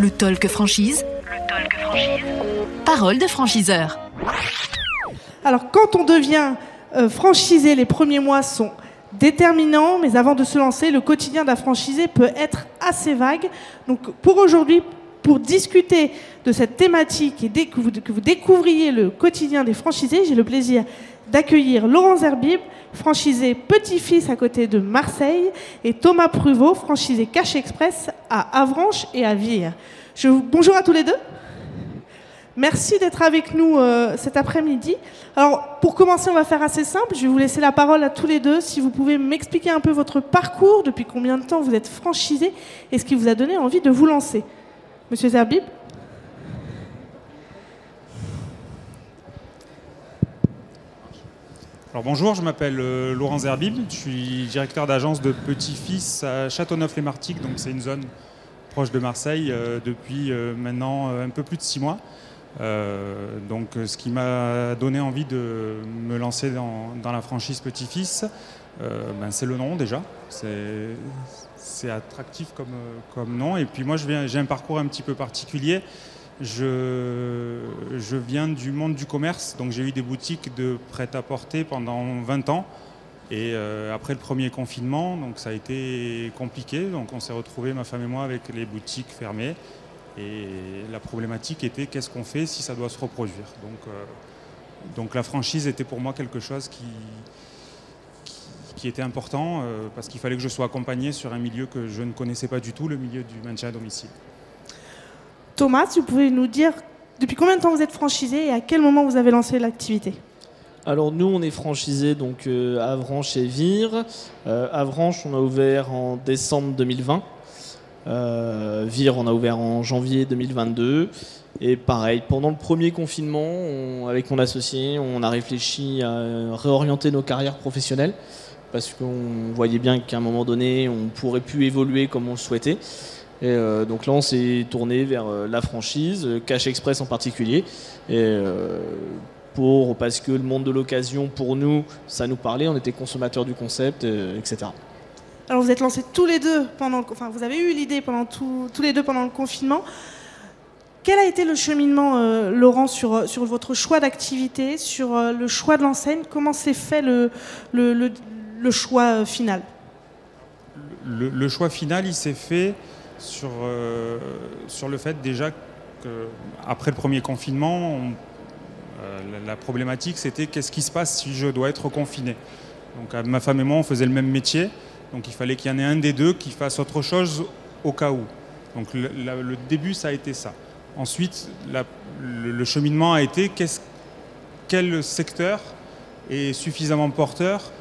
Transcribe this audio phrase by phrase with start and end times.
[0.00, 1.04] Le talk franchise.
[1.24, 2.24] Le talk franchise.
[2.84, 3.98] Parole de franchiseur.
[5.44, 6.52] Alors, quand on devient
[6.94, 8.70] euh, franchisé, les premiers mois sont
[9.14, 13.50] déterminants, mais avant de se lancer, le quotidien d'un franchisé peut être assez vague.
[13.88, 14.82] Donc, pour aujourd'hui,
[15.22, 16.12] pour discuter
[16.44, 20.36] de cette thématique et dès que vous, que vous découvriez le quotidien des franchisés, j'ai
[20.36, 20.84] le plaisir
[21.30, 22.60] d'accueillir Laurent Zerbib,
[22.92, 25.50] franchisé petit-fils à côté de Marseille,
[25.84, 29.72] et Thomas Pruvot, franchisé Cash Express à Avranches et à Vire.
[30.24, 31.16] Bonjour à tous les deux.
[32.56, 34.96] Merci d'être avec nous euh, cet après-midi.
[35.36, 37.14] Alors, pour commencer, on va faire assez simple.
[37.14, 38.60] Je vais vous laisser la parole à tous les deux.
[38.60, 42.52] Si vous pouvez m'expliquer un peu votre parcours, depuis combien de temps vous êtes franchisé
[42.90, 44.42] et ce qui vous a donné envie de vous lancer.
[45.08, 45.62] Monsieur Zerbib
[51.92, 57.40] Alors bonjour, je m'appelle euh, Laurent Zerbib, je suis directeur d'agence de Petit-Fils à Châteauneuf-les-Martigues,
[57.40, 58.02] donc c'est une zone
[58.72, 61.96] proche de Marseille euh, depuis euh, maintenant un peu plus de six mois.
[62.60, 68.26] donc ce qui m'a donné envie de me lancer dans, la franchise Petit-Fils,
[68.80, 70.02] ben, c'est le nom déjà.
[70.28, 72.76] C'est attractif comme,
[73.14, 73.56] comme nom.
[73.56, 75.82] Et puis moi j'ai un parcours un petit peu particulier.
[76.40, 82.48] Je, viens du monde du commerce, donc j'ai eu des boutiques de prêt-à-porter pendant 20
[82.48, 82.66] ans.
[83.30, 86.86] Et euh, après le premier confinement, donc ça a été compliqué.
[86.86, 89.54] Donc on s'est retrouvé ma femme et moi, avec les boutiques fermées.
[90.16, 90.46] Et
[90.90, 93.46] la problématique était qu'est-ce qu'on fait si ça doit se reproduire?
[93.62, 94.04] Donc, euh,
[94.96, 96.84] donc la franchise était pour moi quelque chose qui,
[98.76, 101.86] qui, était important euh, parce qu'il fallait que je sois accompagné sur un milieu que
[101.86, 104.10] je ne connaissais pas du tout, le milieu du maintien à domicile.
[105.58, 106.70] Thomas, vous pouvez nous dire
[107.20, 110.14] depuis combien de temps vous êtes franchisé et à quel moment vous avez lancé l'activité?
[110.86, 114.04] Alors nous, on est franchisé donc euh, à Avranches et Vire.
[114.46, 117.24] Euh, on a ouvert en décembre 2020.
[118.06, 121.10] Euh, Vire, on a ouvert en janvier 2022.
[121.60, 127.22] Et pareil, pendant le premier confinement, avec mon associé, on a réfléchi à réorienter nos
[127.22, 128.14] carrières professionnelles
[128.70, 132.36] parce qu'on voyait bien qu'à un moment donné, on pourrait plus évoluer comme on le
[132.36, 132.78] souhaitait.
[133.40, 137.06] Et euh, donc là, on s'est tourné vers euh, la franchise, euh, Cash Express en
[137.06, 137.64] particulier.
[138.08, 138.38] Et
[139.54, 143.44] pour, parce que le monde de l'occasion, pour nous, ça nous parlait, on était consommateurs
[143.44, 144.66] du concept, etc.
[145.48, 148.68] Alors vous êtes lancés tous les deux pendant, enfin vous avez eu l'idée pendant tout,
[148.72, 149.82] tous les deux pendant le confinement.
[151.02, 155.82] Quel a été le cheminement, Laurent, sur, sur votre choix d'activité, sur le choix de
[155.82, 156.20] l'enseigne?
[156.30, 157.30] Comment s'est fait le,
[157.72, 157.94] le,
[158.60, 159.62] le, choix final?
[161.06, 162.74] Le, choix final, il s'est fait
[163.18, 164.18] sur, euh,
[164.66, 165.50] sur le fait déjà
[166.02, 167.98] qu'après le premier confinement,
[169.02, 172.36] euh, la, problématique c'était qu'est-ce qui se passe si je dois être confiné.
[172.96, 174.70] Donc ma femme et moi on faisait le même métier,
[175.12, 177.44] donc il fallait qu'il y en ait un des deux qui fasse autre chose
[177.84, 178.24] au cas où.
[178.74, 180.52] Donc le, début ça a été ça.
[180.96, 181.48] Ensuite
[182.20, 183.50] le, cheminement a été
[184.68, 185.60] quel secteur
[186.30, 187.72] est suffisamment porteur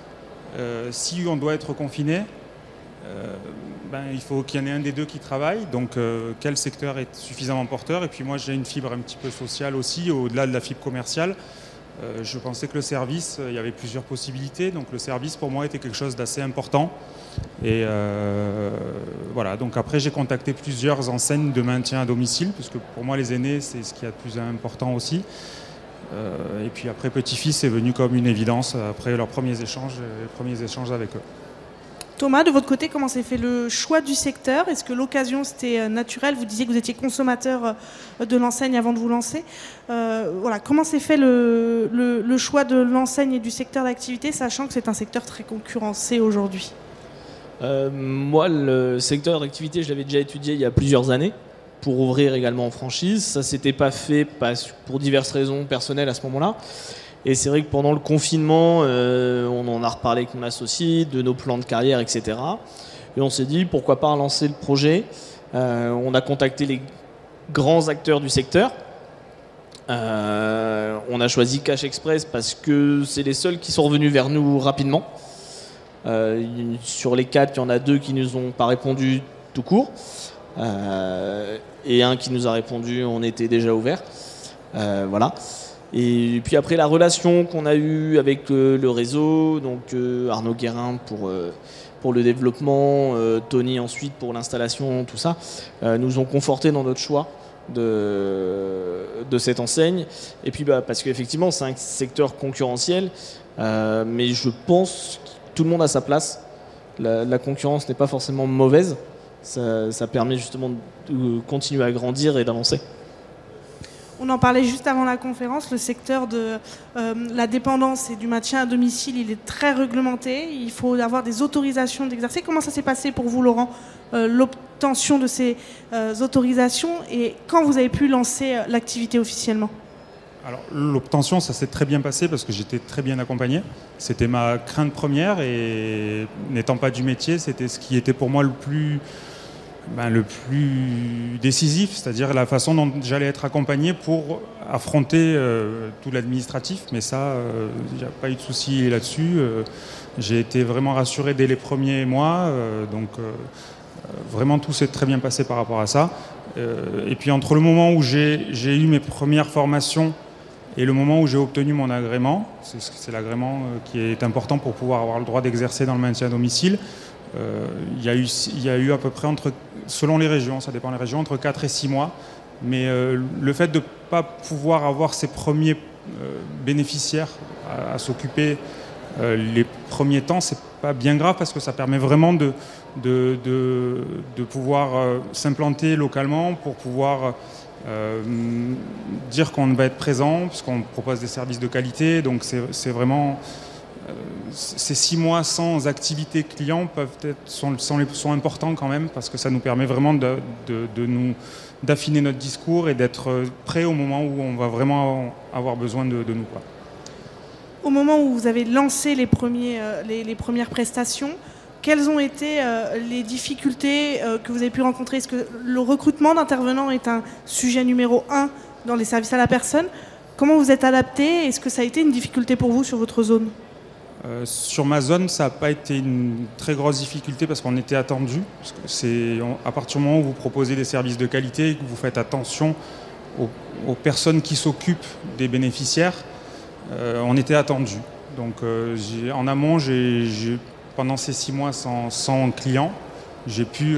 [0.57, 2.23] euh, si on doit être confiné
[3.91, 5.65] ben, il faut qu'il y en ait un des deux qui travaille.
[5.71, 8.03] Donc, euh, quel secteur est suffisamment porteur?
[8.03, 10.79] Et puis, moi, j'ai une fibre un petit peu sociale aussi, au-delà de la fibre
[10.81, 11.35] commerciale.
[12.03, 14.71] Euh, je pensais que le service, euh, il y avait plusieurs possibilités.
[14.71, 16.91] Donc, le service, pour moi, était quelque chose d'assez important.
[17.63, 17.85] Et
[19.33, 19.57] voilà.
[19.57, 23.61] Donc, après, j'ai contacté plusieurs enseignes de maintien à domicile, puisque pour moi, les aînés,
[23.61, 25.21] c'est ce qui est a de plus important aussi.
[26.13, 30.63] et puis, après, petit-fils est venu comme une évidence après leurs premiers échanges, les premiers
[30.63, 31.46] échanges avec eux.
[32.17, 34.67] Thomas, de votre côté, comment s'est fait le choix du secteur?
[34.69, 36.33] Est-ce que l'occasion c'était euh, naturel?
[36.33, 37.75] Vous disiez que vous étiez consommateur
[38.19, 39.45] euh, de l'enseigne avant de vous lancer.
[39.91, 44.87] Euh, comment s'est fait le, choix de l'enseigne et du secteur d'activité, sachant que c'est
[44.87, 46.71] un secteur très concurrencé aujourd'hui?
[47.61, 51.33] Moi, le secteur d'activité, je l'avais déjà étudié il y a plusieurs années
[51.81, 53.23] pour ouvrir également en franchise.
[53.23, 54.27] Ça s'était pas fait
[54.85, 56.55] pour diverses raisons personnelles à ce moment-là.
[57.29, 61.03] Et c'est vrai que pendant le confinement, euh, on en a reparlé avec mon associé,
[61.03, 62.37] de nos plans de carrière, etc.
[63.17, 65.03] Et on s'est dit, pourquoi pas lancer le projet.
[65.53, 66.81] Euh, on a contacté les
[67.51, 68.71] grands acteurs du secteur.
[69.89, 74.29] Euh, on a choisi Cash Express parce que c'est les seuls qui sont revenus vers
[74.29, 75.03] nous rapidement.
[76.81, 79.21] sur les quatre, il y en a deux qui nous ont pas répondu
[79.53, 79.91] tout court.
[80.57, 84.01] et un qui nous a répondu on était déjà ouvert.
[84.73, 85.33] voilà.
[85.93, 90.53] Et puis après la relation qu'on a eue avec euh, le réseau, donc euh, Arnaud
[90.53, 91.53] Guérin pour, euh,
[92.01, 93.15] pour le développement,
[93.49, 95.35] Tony ensuite pour l'installation, tout ça,
[95.81, 97.27] nous ont conforté dans notre choix
[97.73, 100.05] de, de cette enseigne.
[100.43, 103.09] Et puis bah, parce qu'effectivement c'est un secteur concurrentiel,
[103.57, 106.43] mais je pense que tout le monde a sa place.
[106.99, 108.95] La, la concurrence n'est pas forcément mauvaise.
[109.41, 110.69] ça, permet justement
[111.09, 112.79] de continuer à grandir et d'avancer.
[114.19, 116.57] On en parlait juste avant la conférence, le secteur de
[116.95, 120.51] euh, la dépendance et du maintien à domicile, il est très réglementé.
[120.51, 122.41] Il faut avoir des autorisations d'exercer.
[122.41, 123.69] Comment ça s'est passé pour vous, Laurent,
[124.13, 125.55] euh, l'obtention de ces
[125.93, 129.69] euh, autorisations et quand vous avez pu lancer l'activité officiellement?
[130.47, 133.61] Alors l'obtention, ça s'est très bien passé parce que j'étais très bien accompagné.
[133.99, 138.43] C'était ma crainte première et n'étant pas du métier, c'était ce qui était pour moi
[138.43, 138.99] le plus
[139.95, 146.11] ben, le plus décisif, c'est-à-dire la façon dont j'allais être accompagné pour affronter euh, tout
[146.11, 146.83] l'administratif.
[146.91, 147.35] Mais ça,
[147.93, 149.35] il n'y a pas eu de souci là-dessus.
[149.37, 149.63] Euh,
[150.17, 152.47] j'ai été vraiment rassuré dès les premiers mois.
[152.47, 153.09] Euh, donc
[154.31, 156.09] vraiment tout s'est très bien passé par rapport à ça.
[156.55, 160.13] et puis entre le moment où j'ai eu mes premières formations
[160.77, 165.01] et le moment où j'ai obtenu mon agrément, c'est l'agrément qui est important pour pouvoir
[165.01, 166.77] avoir le droit d'exercer dans le maintien à domicile,
[167.35, 167.65] euh,
[167.97, 169.51] il y, il y a eu à peu près, entre,
[169.87, 172.11] selon les régions, ça dépend des régions, entre 4 et 6 mois.
[172.63, 177.29] Mais euh, le fait de ne pas pouvoir avoir ses premiers euh, bénéficiaires
[177.93, 178.57] à, s'occuper
[179.19, 182.53] les premiers temps, c'est pas bien grave parce que ça permet vraiment de,
[183.01, 184.89] de, de, pouvoir
[185.31, 187.33] s'implanter localement pour pouvoir
[189.31, 192.21] dire qu'on va être présent, puisqu'on propose des services de qualité.
[192.21, 193.39] Donc c'est vraiment
[194.51, 199.37] ces six mois sans activité client peuvent être, sont, sont, importants quand même parce que
[199.37, 200.37] ça nous permet vraiment de,
[200.97, 201.33] nous
[201.83, 206.23] d'affiner notre discours et d'être prêt au moment où on va vraiment avoir besoin de,
[206.27, 206.45] nous.
[207.83, 211.31] Au moment où vous avez lancé les, premiers, euh, les, premières prestations,
[211.81, 215.17] quelles ont été euh, les difficultés euh, que vous avez pu rencontrer?
[215.17, 218.49] Est-ce que le recrutement d'intervenants est un sujet numéro un
[218.85, 219.85] dans les services à la personne?
[220.35, 221.45] Comment vous êtes adapté?
[221.45, 223.49] Est-ce que ça a été une difficulté pour vous sur votre zone?
[224.25, 227.95] Euh, sur ma zone, ça n'a pas été une très grosse difficulté parce qu'on était
[227.95, 228.41] attendu.
[229.63, 232.75] À partir du moment où vous proposez des services de qualité que vous faites attention
[233.39, 235.05] aux, personnes qui s'occupent
[235.37, 236.15] des bénéficiaires,
[236.91, 237.97] euh, on était attendu.
[238.35, 238.97] Donc euh,
[239.33, 239.77] en amont,
[240.95, 242.91] pendant ces six mois sans, clients,
[243.45, 243.97] j'ai pu,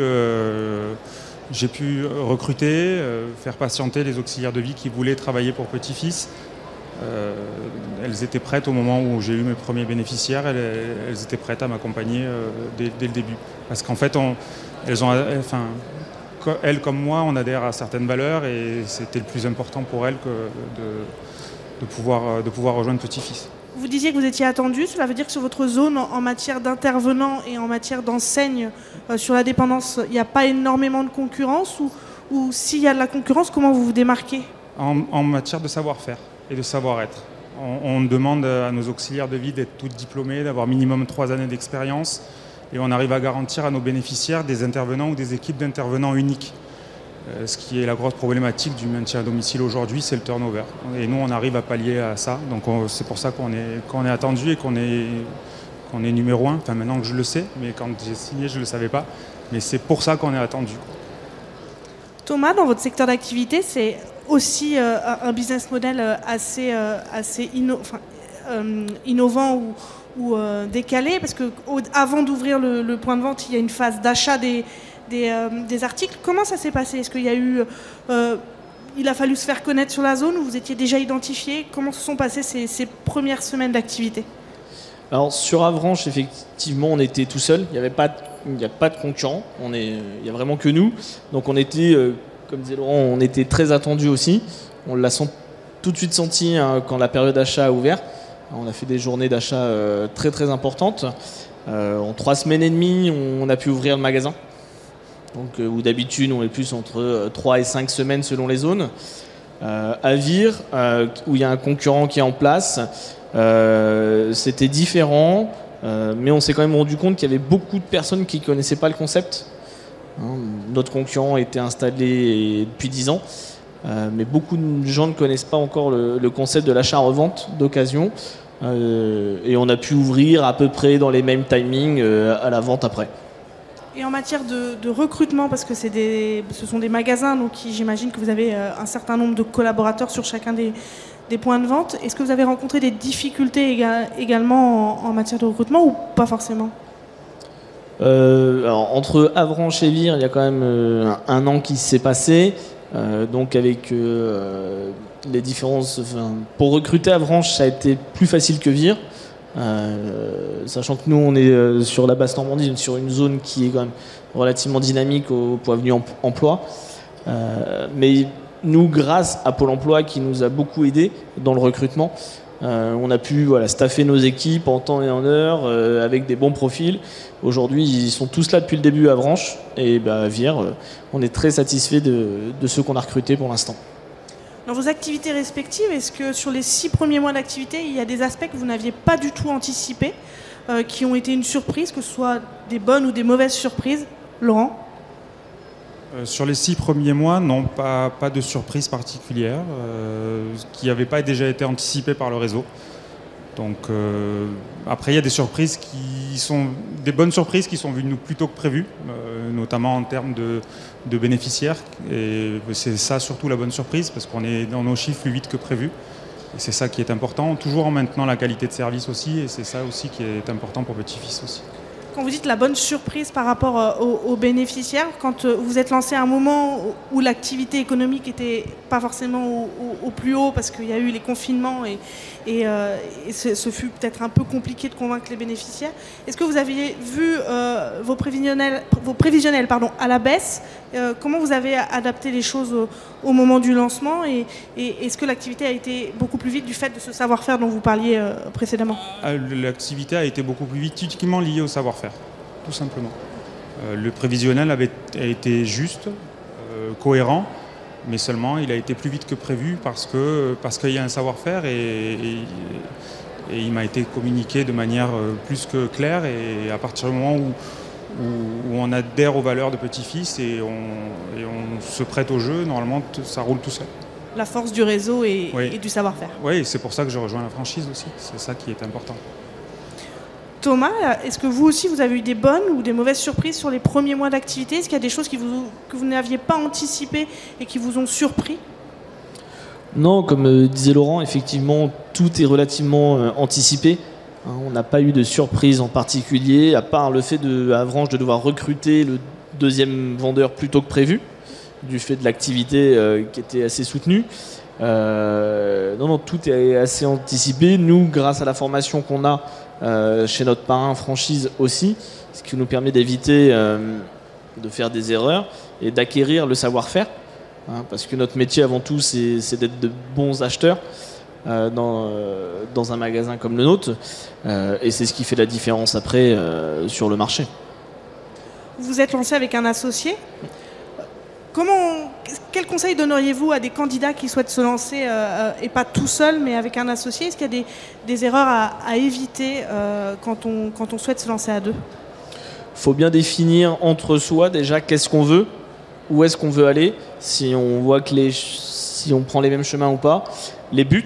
[1.72, 3.01] pu recruter,
[3.42, 6.27] faire patienter les auxiliaires de vie qui voulaient travailler pour petit-fils
[7.01, 7.34] euh,
[8.04, 11.68] elles étaient prêtes au moment où j'ai eu mes premiers bénéficiaires, elles, étaient prêtes à
[11.68, 13.36] m'accompagner euh, dès, le début.
[13.68, 14.18] Parce qu'en fait,
[14.88, 15.66] elles, ont, enfin,
[16.63, 20.18] elles comme moi, on adhère à certaines valeurs et c'était le plus important pour elles
[20.24, 20.30] que
[21.80, 23.50] de, pouvoir, de pouvoir rejoindre Petit-Fils.
[23.78, 26.60] Vous disiez que vous étiez attendu, cela veut dire que sur votre zone, en matière
[26.60, 28.72] d'intervenants et en matière d'enseigne
[29.10, 31.90] euh, sur la dépendance, il n'y a pas énormément de concurrence ou,
[32.31, 34.42] ou s'il y a de la concurrence, comment vous vous démarquez?
[34.78, 36.18] En matière de savoir-faire
[36.50, 37.24] et de savoir-être.
[37.62, 42.22] On, demande à nos auxiliaires de vie d'être tous diplômés, d'avoir minimum trois années d'expérience,
[42.72, 46.54] et on arrive à garantir à nos bénéficiaires des intervenants ou des équipes d'intervenants uniques.
[47.28, 50.63] Euh, ce qui est la grosse problématique du maintien à domicile aujourd'hui, c'est le turnover.
[50.98, 52.40] Et nous, on arrive à pallier à ça.
[52.50, 55.06] Donc c'est pour ça qu'on est, est attendu et qu'on est,
[55.92, 56.56] qu'on est numéro un.
[56.56, 59.06] Enfin, maintenant que je le sais, mais quand j'ai signé, je ne le savais pas.
[59.51, 60.74] Mais c'est pour ça qu'on est attendu.
[62.25, 63.98] Thomas, dans votre secteur d'activité, c'est
[64.30, 67.50] aussi euh, un business model euh, assez, euh, assez
[69.06, 69.62] innovant
[70.18, 70.36] ou,
[70.72, 71.52] décalé, parce que
[71.94, 74.66] avant d'ouvrir le, point de vente, il y a une phase d'achat des,
[75.10, 76.18] des, articles.
[76.24, 76.98] Comment ça s'est passé?
[77.00, 77.64] Est-ce qu'il y a eu
[78.98, 81.68] il a fallu se faire connaître sur la zone où vous étiez déjà identifié?
[81.72, 84.25] Comment se sont passées ces, premières semaines d'activité?
[85.12, 87.65] Alors sur Avranches, effectivement, on était tout seul.
[87.70, 88.10] Il n'y avait pas,
[88.46, 89.44] il n'y a pas de concurrent.
[89.63, 90.92] On est, il n'y a vraiment que nous.
[91.32, 91.96] Donc on était
[92.50, 94.41] comme disait Laurent, on était très attendu aussi.
[94.88, 95.10] On l'a
[95.82, 98.00] tout de suite senti hein, quand la période d'achat a ouvert.
[98.58, 101.06] On a fait des journées d'achat euh, très très importantes.
[101.68, 104.34] Euh, en trois semaines et demie, on a pu ouvrir le magasin.
[105.36, 108.89] Donc, euh, où d'habitude on est plus entre 3 et 5 semaines selon les zones.
[109.62, 110.56] à Vire,
[111.27, 112.79] où il y a un concurrent qui est en place,
[114.34, 115.51] c'était différent,
[115.84, 118.46] mais on s'est quand même rendu compte qu'il y avait beaucoup de personnes qui ne
[118.46, 119.46] connaissaient pas le concept
[120.74, 123.22] notre concurrent était installé depuis 10 ans,
[123.86, 128.12] euh, mais beaucoup de gens ne connaissent pas encore le, concept de l'achat-revente d'occasion.
[128.62, 132.50] Euh, et on a pu ouvrir à peu près dans les mêmes timings euh, à
[132.50, 133.08] la vente après.
[133.96, 138.20] Et en matière de, recrutement, parce que des, ce sont des magasins, donc j'imagine que
[138.20, 140.74] vous avez un certain nombre de collaborateurs sur chacun des,
[141.38, 141.98] points de vente.
[142.04, 143.86] Est-ce que vous avez rencontré des difficultés
[144.18, 146.70] également en matière de recrutement ou pas forcément?
[148.01, 151.75] Euh, alors, entre Avranches et Vire, il y a quand même euh, un, an qui
[151.75, 152.53] s'est passé.
[152.96, 156.01] Euh, donc avec les différences,
[156.58, 158.98] pour recruter Avranches, ça a été plus facile que Vire.
[160.65, 163.82] sachant que nous, on est sur la basse Normandie, sur une zone qui est quand
[163.82, 163.91] même
[164.34, 165.91] relativement dynamique au point vue
[166.24, 166.62] emploi.
[167.96, 168.27] mais
[168.63, 172.12] nous, grâce à Pôle emploi qui nous a beaucoup aidé dans le recrutement,
[172.62, 176.25] euh, on a pu voilà, staffer nos équipes en temps et en heure euh, avec
[176.25, 177.00] des bons profils.
[177.42, 180.72] Aujourd'hui, ils sont tous là depuis le début à Branche et bah, à euh,
[181.13, 183.75] on est très satisfait de, ceux qu'on a recrutés pour l'instant.
[184.68, 188.06] Dans vos activités respectives, est-ce que sur les six premiers mois d'activité, il y a
[188.06, 190.13] des aspects que vous n'aviez pas du tout anticipés,
[190.88, 192.39] qui ont été une surprise, que ce soit
[192.70, 194.06] des bonnes ou des mauvaises surprises?
[194.39, 194.88] Laurent?
[196.16, 201.22] Euh, sur les six premiers mois, non, pas, de surprise particulière, euh, qui n'avait pas
[201.22, 202.66] déjà été anticipée par le réseau.
[203.56, 204.48] Donc euh,
[204.88, 206.68] après, il y a des surprises qui sont
[207.04, 208.86] des bonnes surprises qui sont venues plus tôt que prévu,
[209.51, 210.62] notamment en termes de,
[211.18, 211.78] bénéficiaires.
[212.12, 215.48] Et c'est ça surtout la bonne surprise, parce qu'on est dans nos chiffres plus vite
[215.48, 215.88] que prévu.
[216.56, 219.48] Et c'est ça qui est important, toujours en maintenant la qualité de service aussi, et
[219.48, 221.62] c'est ça aussi qui est important pour Petit-Fils aussi
[222.13, 225.89] quand vous dites la bonne surprise par rapport euh, aux, bénéficiaires, quand euh, vous êtes
[225.89, 226.80] lancé à un moment
[227.12, 229.68] où l'activité économique n'était pas forcément
[230.04, 232.00] au, plus haut parce qu'il y a eu les confinements et,
[232.48, 232.98] et, euh,
[233.32, 235.92] ce, fut peut-être un peu compliqué de convaincre les bénéficiaires,
[236.28, 237.36] est-ce que vous aviez vu
[238.01, 240.62] vos prévisionnels, vos prévisionnels pardon, à la baisse?
[241.20, 242.75] Comment vous avez adapté les choses
[243.24, 244.46] au, moment du lancement et,
[244.78, 247.82] est-ce que l'activité a été beaucoup plus vite du fait de ce savoir-faire dont vous
[247.82, 248.20] parliez
[248.54, 248.98] précédemment?
[249.51, 252.09] L'activité a été beaucoup plus vite, typiquement liée au savoir-faire
[252.66, 253.12] tout simplement.
[253.84, 257.46] Euh, le prévisionnel avait, a été juste, euh, cohérent,
[258.08, 261.04] mais seulement il a été plus vite que prévu parce qu'il parce qu'il y a
[261.04, 262.18] un savoir-faire et,
[263.51, 267.36] il m'a été communiqué de manière euh, plus que claire et à partir du moment
[267.36, 267.51] où,
[268.22, 272.66] où, on adhère aux valeurs de petit-fils et on, et on, se prête au jeu,
[272.66, 273.88] normalement ça roule tout seul.
[274.38, 276.30] La force du réseau et, et du savoir-faire.
[276.44, 279.16] Oui, c'est pour ça que je rejoins la franchise aussi, c'est ça qui est important.
[280.62, 283.70] Thomas, est-ce que vous aussi, vous avez eu des bonnes ou des mauvaises surprises sur
[283.70, 284.75] les premiers mois d'activité?
[284.75, 287.28] Est-ce qu'il y a des choses que vous n'aviez pas anticipées
[287.62, 288.58] et qui vous ont surpris?
[289.96, 293.98] Non, comme euh, disait Laurent, effectivement, tout est relativement euh, anticipé.
[294.46, 298.10] Hein, on n'a pas eu de surprise en particulier, à part le fait de Avranches
[298.10, 299.18] de devoir recruter le
[299.60, 301.22] deuxième vendeur plus tôt que prévu,
[301.84, 304.25] du fait de l'activité euh, qui était assez soutenue.
[304.80, 307.78] non, non, tout est assez anticipé.
[307.78, 309.42] Nous, grâce à la formation qu'on a
[309.81, 311.95] chez notre parrain franchise aussi,
[312.33, 313.98] ce qui nous permet d'éviter euh,
[314.57, 315.48] de faire des erreurs
[315.81, 317.07] et d'acquérir le savoir-faire.
[317.69, 320.79] Hein, parce que notre métier avant tout, c'est d'être de bons acheteurs
[321.48, 322.12] euh, dans,
[322.74, 323.95] dans, un magasin comme le nôtre.
[324.45, 326.36] et c'est ce qui fait la différence après
[326.88, 327.48] sur le marché.
[328.79, 330.15] Vous êtes lancé avec un associé?
[331.60, 332.10] Comment,
[332.54, 336.08] quel conseil donneriez-vous à des candidats qui souhaitent se lancer, euh, euh, et pas tout
[336.08, 337.28] seul, mais avec un associé?
[337.28, 337.63] Est-ce qu'il y a
[338.08, 341.74] des, erreurs à, éviter euh, quand, on, souhaite se lancer à deux?
[341.74, 345.48] Il faut bien définir entre soi déjà qu'est-ce qu'on veut,
[346.10, 349.89] où est-ce qu'on veut aller, si on voit que si on prend les mêmes chemins
[349.89, 350.24] ou pas,
[350.72, 351.04] les buts,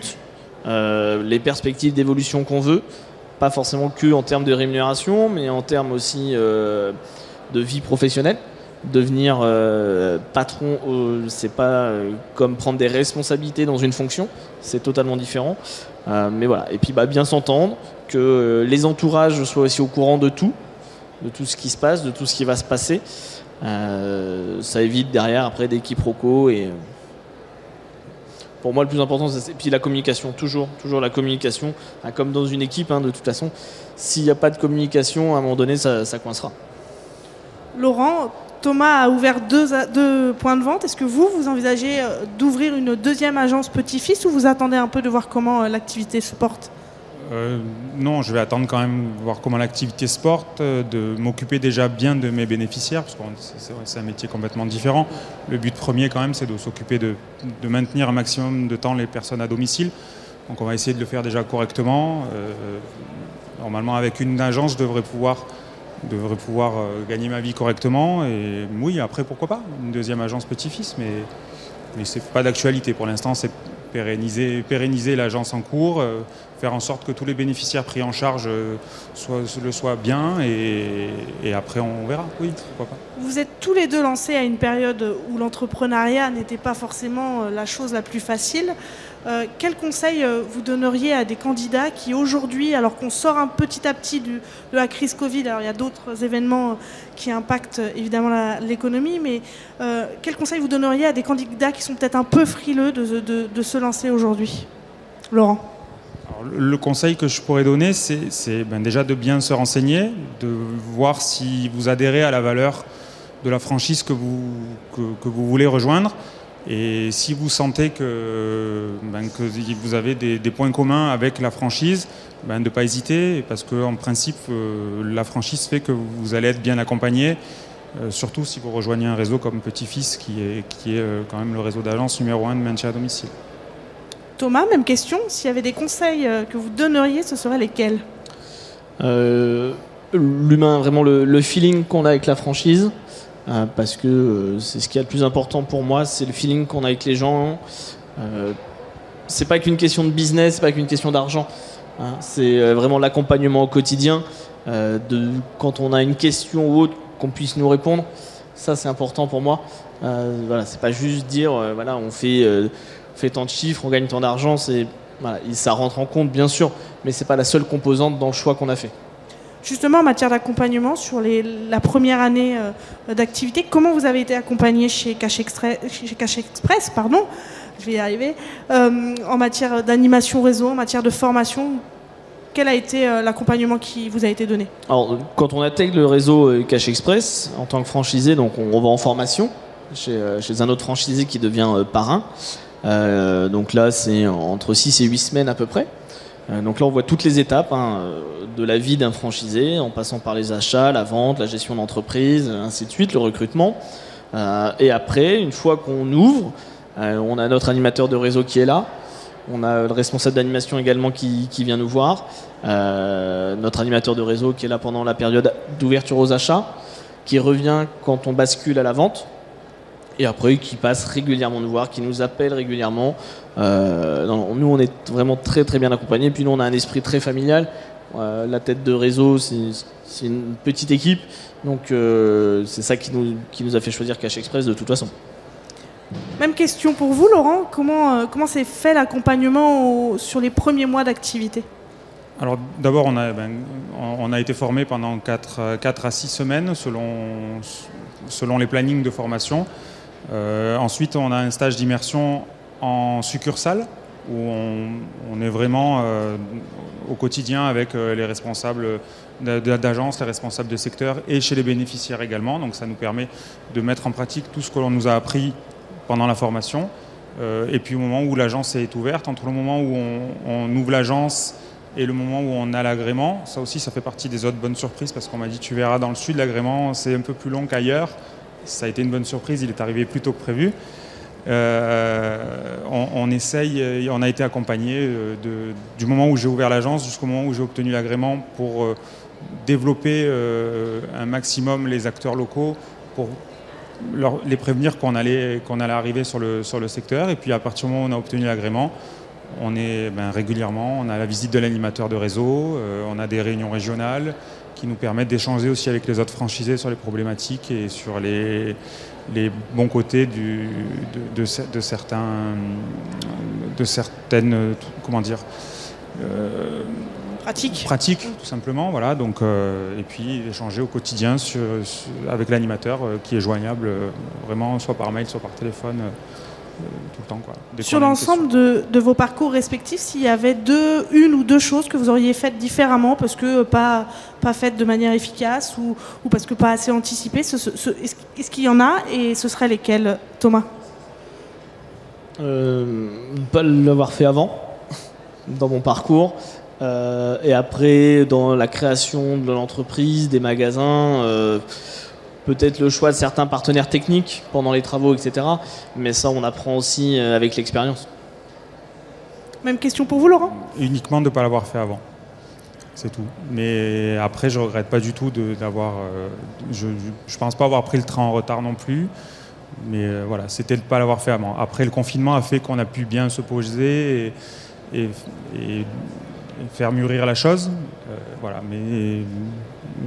[0.67, 2.83] les perspectives d'évolution qu'on veut,
[3.39, 6.93] pas forcément que en termes de rémunération, mais en termes aussi de
[7.55, 8.37] vie professionnelle
[8.91, 14.27] devenir euh, patron, euh, c'est pas euh, comme prendre des responsabilités dans une fonction,
[14.61, 15.55] c'est totalement différent.
[16.07, 20.29] mais voilà, et puis bah, bien s'entendre, que les entourages soient aussi au courant de
[20.29, 20.53] tout,
[21.21, 23.01] de tout ce qui se passe, de tout ce qui va se passer.
[23.61, 26.69] ça évite derrière après des quiproquos et
[28.61, 31.73] pour moi le plus important c'est puis la communication toujours toujours la communication
[32.15, 33.51] comme dans une équipe hein, de toute façon
[33.95, 36.51] s'il n'y a pas de communication à un moment donné ça coincera
[37.77, 38.31] Laurent
[38.63, 40.85] Thomas a ouvert deux, points de vente.
[40.85, 44.87] Est-ce que vous, vous envisagez euh, d'ouvrir une deuxième agence Petit-Fils ou vous attendez un
[44.87, 46.71] peu de voir comment euh, l'activité se porte?
[47.33, 47.59] Euh,
[47.97, 52.15] non, je vais attendre quand même voir comment l'activité se porte, de m'occuper déjà bien
[52.15, 53.21] de mes bénéficiaires, parce que
[53.83, 55.07] c'est un métier complètement différent.
[55.49, 57.15] Le but premier quand même, c'est de s'occuper de,
[57.67, 59.89] maintenir un maximum de temps les personnes à domicile.
[60.47, 62.25] Donc on va essayer de le faire déjà correctement.
[63.59, 65.45] normalement, avec une agence, je devrais pouvoir
[66.09, 68.25] devrais pouvoir euh, gagner ma vie correctement.
[68.25, 71.11] Et oui, après, pourquoi pas Une deuxième agence petit-fils, mais,
[71.97, 72.93] mais ce n'est pas d'actualité.
[72.93, 73.51] Pour l'instant, c'est
[73.91, 76.21] pérenniser, pérenniser l'agence en cours, euh,
[76.59, 78.77] faire en sorte que tous les bénéficiaires pris en charge euh,
[79.63, 81.09] le soient bien, et,
[81.43, 82.25] et, après, on verra.
[82.41, 83.01] Oui, pourquoi pas.
[83.19, 87.65] Vous êtes tous les deux lancés à une période où l'entrepreneuriat n'était pas forcément la
[87.65, 88.73] chose la plus facile.
[89.25, 93.47] Euh, quel conseil euh, vous donneriez à des candidats qui aujourd'hui, alors qu'on sort un
[93.47, 94.41] petit à petit de
[94.73, 96.77] la crise Covid, alors il y a d'autres événements
[97.15, 99.41] qui impactent évidemment l'économie, mais
[99.79, 103.61] euh, quel conseil vous donneriez à des candidats qui sont peut-être un peu frileux de,
[103.61, 104.67] se lancer aujourd'hui?
[105.31, 105.69] Laurent
[106.51, 110.09] le conseil que je pourrais donner, c'est ben, déjà de bien se renseigner,
[110.41, 110.47] de
[110.93, 112.83] voir si vous adhérez à la valeur
[113.43, 114.51] de la franchise que vous,
[115.23, 116.15] voulez rejoindre.
[116.67, 118.89] Et si vous sentez que,
[119.33, 122.07] que vous avez des, points communs avec la franchise,
[122.45, 126.49] ben, de ne pas hésiter, parce qu'en principe, euh, la franchise fait que vous allez
[126.49, 127.37] être bien accompagné,
[128.01, 131.23] euh, surtout si vous rejoignez un réseau comme Petit Fils, qui est, qui est euh,
[131.29, 133.29] quand même le réseau d'agence numéro un de maintien à domicile.
[134.37, 135.19] Thomas, même question.
[135.27, 137.99] S'il y avait des conseils que vous donneriez, ce seraient lesquels?
[139.01, 139.73] Euh,
[140.13, 142.91] L'humain, vraiment le, feeling qu'on a avec la franchise.
[143.49, 146.65] Euh, parce que c'est ce qui est le plus important pour moi, c'est le feeling
[146.65, 147.59] qu'on a avec les gens.
[149.33, 151.47] C'est pas qu'une question de business, c'est pas qu'une question d'argent.
[151.99, 152.15] Hein.
[152.21, 154.23] c'est vraiment l'accompagnement au quotidien.
[154.67, 158.03] de, quand on a une question ou autre, qu'on puisse nous répondre.
[158.55, 159.61] Ça, c'est important pour moi.
[160.01, 162.47] voilà, c'est pas juste dire, voilà, on fait
[163.15, 164.87] fait tant de chiffres, on gagne tant d'argent, c'est
[165.53, 166.71] ça rentre en compte bien sûr,
[167.05, 168.89] mais c'est pas la seule composante dans le choix qu'on a fait.
[169.63, 174.89] Justement, en matière d'accompagnement, sur la première année euh, d'activité, comment vous avez été accompagné
[174.89, 177.21] chez Cash, Express pardon,
[177.79, 178.35] je vais y arriver,
[178.71, 181.73] euh, en matière d'animation réseau, en matière de formation
[182.53, 184.67] quel a été euh, l'accompagnement qui vous a été donné?
[184.87, 188.97] Quand on intègre le réseau Cash Express en tant que franchisé, donc on, va en
[188.97, 189.49] formation
[189.95, 190.21] chez,
[190.59, 192.23] un autre franchisé qui devient parrain.
[192.85, 195.87] Euh, donc là, c'est entre 6 et 8 semaines à peu près.
[196.51, 198.01] Euh, donc là, on voit toutes les étapes hein,
[198.55, 202.49] de la vie d'un franchisé, en passant par les achats, la vente, la gestion d'entreprise,
[202.49, 203.77] ainsi de suite, le recrutement.
[204.33, 206.51] Euh, et après, une fois qu'on ouvre,
[206.97, 208.85] on a notre animateur de réseau qui est là.
[209.51, 212.27] On a le responsable d'animation également qui, vient nous voir.
[212.63, 216.65] notre animateur de réseau qui est là pendant la période d'ouverture aux achats,
[217.25, 219.27] qui revient quand on bascule à la vente
[220.19, 223.15] et après qui passe régulièrement nous voir, qui nous appelle régulièrement.
[223.57, 226.31] Euh, nous, on est vraiment très très bien accompagnés.
[226.31, 227.67] Puis nous, on a un esprit très familial.
[228.15, 231.19] Euh, la tête de réseau, c'est une petite équipe.
[231.63, 234.87] Donc euh, c'est ça qui nous, qui nous a fait choisir Cash Express de toute
[234.87, 235.07] façon.
[236.39, 237.63] Même question pour vous, Laurent.
[237.71, 241.63] Comment comment s'est fait l'accompagnement sur les premiers mois d'activité?
[242.41, 243.51] Alors d'abord, on, a, ben,
[243.99, 247.61] on a été formé pendant 4, 4 à 6 semaines selon,
[248.27, 249.65] selon les plannings de formation.
[250.31, 252.43] Euh, ensuite, on a un stage d'immersion
[252.81, 253.87] en succursale
[254.29, 254.51] où
[255.31, 256.37] on, est vraiment euh,
[257.09, 258.99] au quotidien avec euh, les responsables
[259.41, 262.57] d'agence, les responsables de secteur et chez les bénéficiaires également.
[262.59, 263.27] Donc ça nous permet
[263.73, 265.53] de mettre en pratique tout ce que l'on nous a appris
[266.07, 266.89] pendant la formation.
[267.41, 269.95] et puis au moment où l'agence est ouverte, entre le moment où
[270.47, 271.55] on, ouvre l'agence
[271.97, 274.75] et le moment où on a l'agrément, ça aussi ça fait partie des autres bonnes
[274.75, 277.49] surprises parce qu'on m'a dit tu verras dans le sud l'agrément c'est un peu plus
[277.49, 278.09] long qu'ailleurs
[278.65, 280.71] ça a été une bonne surprise, il est arrivé plus tôt que prévu.
[281.45, 287.25] Euh, on, essaye, on a été accompagné euh, du moment où j'ai ouvert l'agence jusqu'au
[287.25, 288.95] moment où j'ai obtenu l'agrément pour euh,
[289.67, 290.29] développer
[291.13, 292.77] un maximum les acteurs locaux,
[293.15, 293.27] pour
[294.45, 297.29] les prévenir qu'on allait, qu'on allait arriver sur le, sur le secteur.
[297.29, 298.91] Et puis à partir du moment où on a obtenu l'agrément,
[299.61, 303.41] on est ben, régulièrement, on a la visite de l'animateur de réseau, on a des
[303.41, 304.33] réunions régionales,
[304.75, 308.75] qui nous permettent d'échanger aussi avec les autres franchisés sur les problématiques et sur les,
[309.33, 310.65] les bons côtés de,
[311.35, 312.55] de, certains,
[313.77, 315.39] de certaines, comment dire,
[316.21, 316.83] euh,
[317.43, 317.83] pratiques.
[317.85, 318.91] Pratiques, tout simplement.
[318.91, 319.15] Voilà.
[319.15, 321.61] Donc, euh, et puis échanger au quotidien sur,
[322.29, 323.89] avec l'animateur euh, qui est joignable
[324.47, 325.99] vraiment soit par mail, soit par téléphone
[327.13, 327.39] tout le temps.
[327.45, 327.53] Quoi,
[327.83, 331.87] Sur l'ensemble de, de, vos parcours respectifs, s'il y avait deux, une ou deux choses
[331.87, 334.07] que vous auriez faites différemment parce que pas,
[334.41, 338.69] pas faites de manière efficace ou, ou parce que pas assez anticipées, est-ce qu'il y
[338.69, 340.63] en a et ce seraient lesquelles, Thomas?
[342.39, 343.09] Euh,
[343.51, 344.59] Pas l'avoir fait avant,
[345.47, 346.35] dans mon parcours.
[346.83, 351.23] Euh, et après, dans la création de l'entreprise, des magasins.
[351.23, 351.59] Euh,
[352.45, 355.45] peut-être le choix de certains partenaires techniques pendant les travaux, etc.
[355.95, 358.07] Mais ça, on apprend aussi euh, avec l'expérience.
[359.63, 360.51] Même question pour vous, Laurent?
[360.77, 361.99] Uniquement de ne pas l'avoir fait avant.
[362.95, 363.25] C'est tout.
[363.49, 365.93] Mais après, je regrette pas du tout d'avoir.
[365.95, 366.27] Euh,
[366.71, 369.07] je ne pense pas avoir pris le train en retard non plus.
[369.87, 371.57] Mais euh, voilà, c'était de ne pas l'avoir fait avant.
[371.57, 374.33] Après, le confinement a fait qu'on a pu bien se poser
[374.93, 375.09] et,
[376.71, 377.71] faire mûrir la chose.
[378.41, 378.61] voilà.
[378.69, 379.23] Mais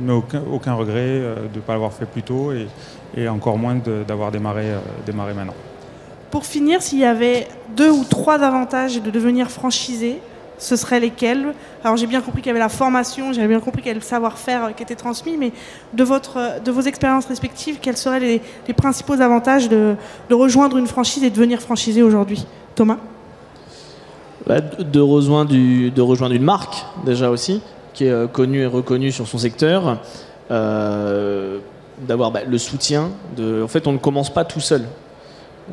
[0.08, 4.70] aucun, regret euh, de ne pas l'avoir fait plus tôt et, encore moins d'avoir démarré,
[4.70, 5.54] euh, démarré maintenant.
[6.30, 10.20] Pour finir, s'il y avait deux ou trois avantages de devenir franchisé,
[10.58, 11.54] ce seraient lesquels?
[11.84, 14.00] Alors j'ai bien compris qu'il y avait la formation, j'avais bien compris qu'il y avait
[14.00, 15.52] le savoir-faire euh, qui était transmis, mais
[15.92, 18.40] de, votre, de vos expériences respectives, quels seraient les,
[18.74, 19.94] principaux avantages de,
[20.28, 22.46] de, rejoindre une franchise et de devenir franchisé aujourd'hui?
[22.74, 22.98] Thomas?
[24.46, 25.52] Bah, de, rejoindre
[26.34, 27.60] une marque, déjà aussi,
[27.94, 29.98] qui est euh, connue et reconnue sur son secteur.
[30.52, 31.58] Euh,
[32.06, 33.10] d'avoir bah, le soutien.
[33.38, 34.82] En fait, on ne commence pas tout seul.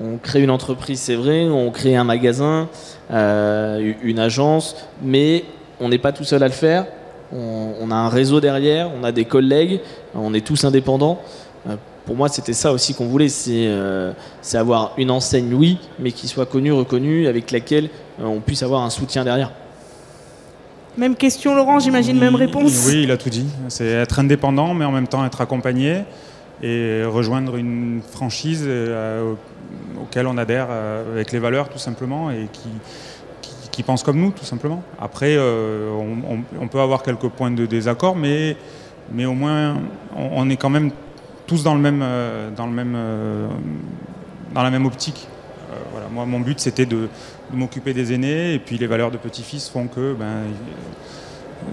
[0.01, 2.69] On crée une entreprise, c'est vrai, on crée un magasin,
[3.11, 5.43] euh, une agence, mais
[5.79, 6.87] on n'est pas tout seul à le faire.
[7.31, 9.81] On, a un réseau derrière, on a des collègues,
[10.15, 11.19] on est tous indépendants.
[12.05, 13.67] Pour moi, c'était ça aussi qu'on voulait, c'est
[14.53, 18.89] avoir une enseigne, oui, mais qui soit connue, reconnue, avec laquelle on puisse avoir un
[18.89, 19.51] soutien derrière.
[20.97, 22.85] Même question, Laurent, j'imagine, même réponse.
[22.87, 23.47] Oui, il a tout dit.
[23.67, 26.03] C'est être indépendant, mais en même temps être accompagné
[26.61, 29.33] et rejoindre une franchise euh,
[29.99, 32.69] auquel on adhère euh, avec les valeurs, tout simplement, et qui,
[33.71, 34.83] qui, pense comme nous, tout simplement.
[35.01, 35.89] Après, euh,
[36.59, 38.55] on, peut avoir quelques points de désaccord, mais,
[39.11, 39.77] mais au moins,
[40.15, 40.91] on, est quand même
[41.47, 42.05] tous dans, le même,
[42.55, 42.95] dans, le même,
[44.53, 45.27] dans la même optique.
[45.91, 46.07] voilà.
[46.11, 47.09] Moi, mon but, c'était de
[47.55, 50.43] m'occuper des aînés, et puis les valeurs de petit-fils font que ben,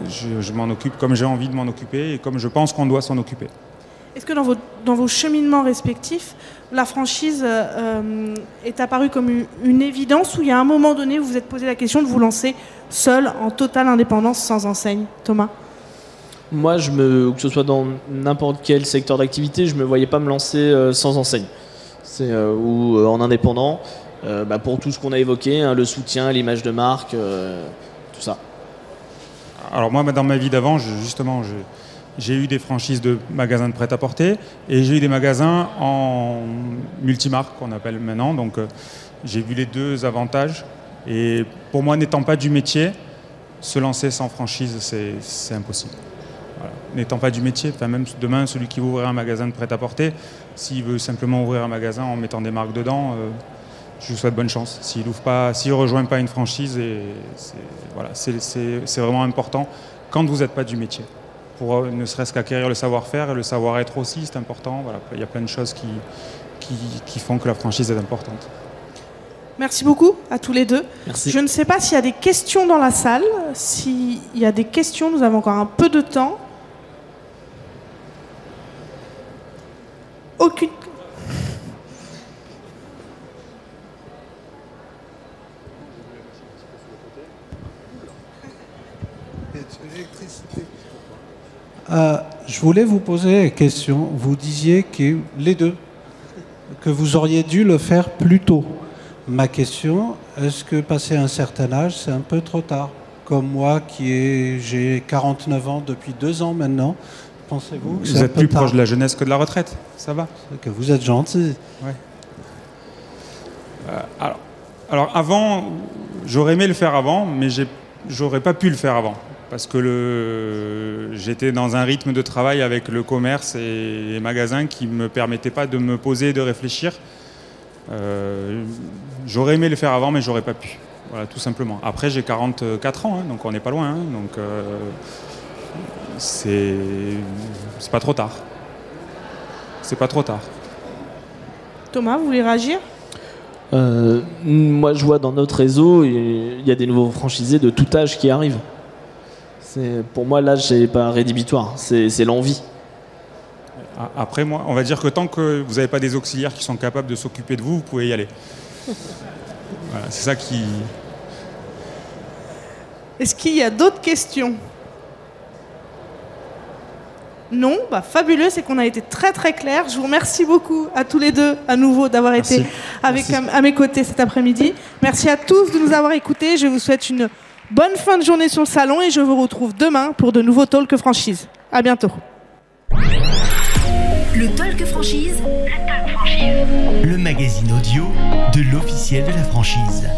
[0.08, 3.02] je, m'en occupe comme j'ai envie de m'en occuper et comme je pense qu'on doit
[3.02, 3.46] s'en occuper.
[4.16, 6.34] Est-ce que dans vos, dans vos cheminements respectifs,
[6.72, 11.20] la franchise euh, est apparue comme une, évidence ou il y a un moment donné
[11.20, 12.56] où vous vous êtes posé la question de vous lancer
[12.88, 15.04] seul, en totale indépendance, sans enseigne?
[15.22, 15.48] Thomas?
[16.50, 20.08] Moi, je me, que ce soit dans n'importe quel secteur d'activité, je ne me voyais
[20.08, 21.46] pas me lancer euh, sans enseigne.
[22.02, 23.80] C'est, euh, ou en indépendant.
[24.24, 27.66] Euh, bah, pour tout ce qu'on a évoqué, hein, le soutien, l'image de marque, euh,
[28.12, 28.36] tout ça.
[29.72, 31.42] Alors moi, dans ma vie d'avant, justement,
[32.18, 34.36] j'ai eu des franchises de magasins de prêt-à-porter
[34.68, 36.40] et j'ai eu des magasins en
[37.02, 38.34] multimarque qu'on appelle maintenant.
[38.34, 38.66] Donc euh,
[39.24, 40.64] j'ai vu les deux avantages.
[41.06, 42.90] Et pour moi, n'étant pas du métier,
[43.62, 44.76] se lancer sans franchise,
[45.20, 45.94] c'est impossible.
[46.94, 50.12] N'étant pas du métier, même demain, celui qui veut ouvrir un magasin de prêt-à-porter,
[50.56, 53.14] s'il veut simplement ouvrir un magasin en mettant des marques dedans,
[54.00, 54.78] je lui souhaite bonne chance.
[54.82, 56.80] S'il ne rejoint pas une franchise,
[57.36, 57.54] c'est
[57.94, 58.10] voilà,
[58.96, 59.68] vraiment important
[60.10, 61.04] quand vous n'êtes pas du métier.
[61.58, 64.80] Pour euh, ne serait-ce qu'acquérir le savoir-faire et le savoir-être aussi, c'est important.
[64.82, 65.86] Voilà, il y a plein de choses qui,
[67.06, 68.48] qui, font que la franchise est importante.
[69.58, 70.84] Merci beaucoup à tous les deux.
[71.06, 71.30] Merci.
[71.30, 73.24] Je ne sais pas s'il y a des questions dans la salle.
[73.52, 76.38] S'il y a des questions, nous avons encore un peu de temps.
[80.38, 80.70] Aucune
[91.90, 94.10] Euh, je voulais vous poser une question.
[94.14, 95.74] Vous disiez que les deux,
[96.80, 98.64] que vous auriez dû le faire plus tôt.
[99.26, 102.90] Ma question, est-ce que passer un certain âge, c'est un peu trop tard
[103.24, 106.96] Comme moi, qui ai, j'ai 49 ans depuis deux ans maintenant,
[107.48, 110.28] pensez-vous que Vous êtes plus proche de la jeunesse que de la retraite, ça va
[110.62, 111.54] Que vous êtes gentil.
[111.82, 111.94] Ouais.
[113.88, 114.38] Euh, alors,
[114.90, 115.64] alors, avant,
[116.26, 117.48] j'aurais aimé le faire avant, mais
[118.08, 119.14] j'aurais pas pu le faire avant
[119.50, 124.86] parce que j'étais dans un rythme de travail avec le commerce et les magasins qui
[124.86, 126.92] ne me permettaient pas de me poser et de réfléchir.
[127.90, 128.62] Euh,
[129.26, 130.78] j'aurais aimé le faire avant, mais j'aurais pas pu.
[131.10, 131.80] Voilà, tout simplement.
[131.82, 133.88] Après, j'ai 44 ans, hein, donc on n'est pas loin.
[133.88, 134.78] Hein, donc euh,
[136.16, 136.76] c'est
[137.90, 138.30] pas trop tard.
[139.82, 140.40] C'est pas trop tard.
[141.90, 142.78] Thomas, vous voulez réagir?
[143.72, 147.86] Euh, Moi, je vois dans notre réseau, il y a des nouveaux franchisés de tout
[147.96, 148.58] âge qui arrivent
[150.14, 152.62] pour moi, là, c'est pas rédhibitoire, c'est l'envie.
[154.16, 156.76] Après, moi, on va dire que tant que vous n'avez pas des auxiliaires qui sont
[156.76, 158.28] capables de s'occuper de vous, vous pouvez y aller.
[160.08, 160.64] c'est ça qui.
[163.18, 164.54] Est-ce qu'il y a d'autres questions?
[167.52, 169.88] Non, bah, fabuleux, c'est qu'on a été très très clair.
[169.88, 172.64] Je vous remercie beaucoup à tous les deux à nouveau d'avoir été
[173.02, 174.72] avec à mes côtés cet après-midi.
[175.02, 176.56] Merci à tous de nous avoir écoutés.
[176.56, 177.28] Je vous souhaite une
[177.70, 180.66] Bonne fin de journée sur le salon et je vous retrouve demain pour de nouveaux
[180.66, 181.46] Talk Franchise.
[181.70, 182.10] À bientôt.
[184.34, 185.40] Le Talk Franchise.
[185.40, 187.04] Le Talk Franchise.
[187.04, 188.06] Le magazine audio
[188.54, 190.08] de l'officiel de la franchise.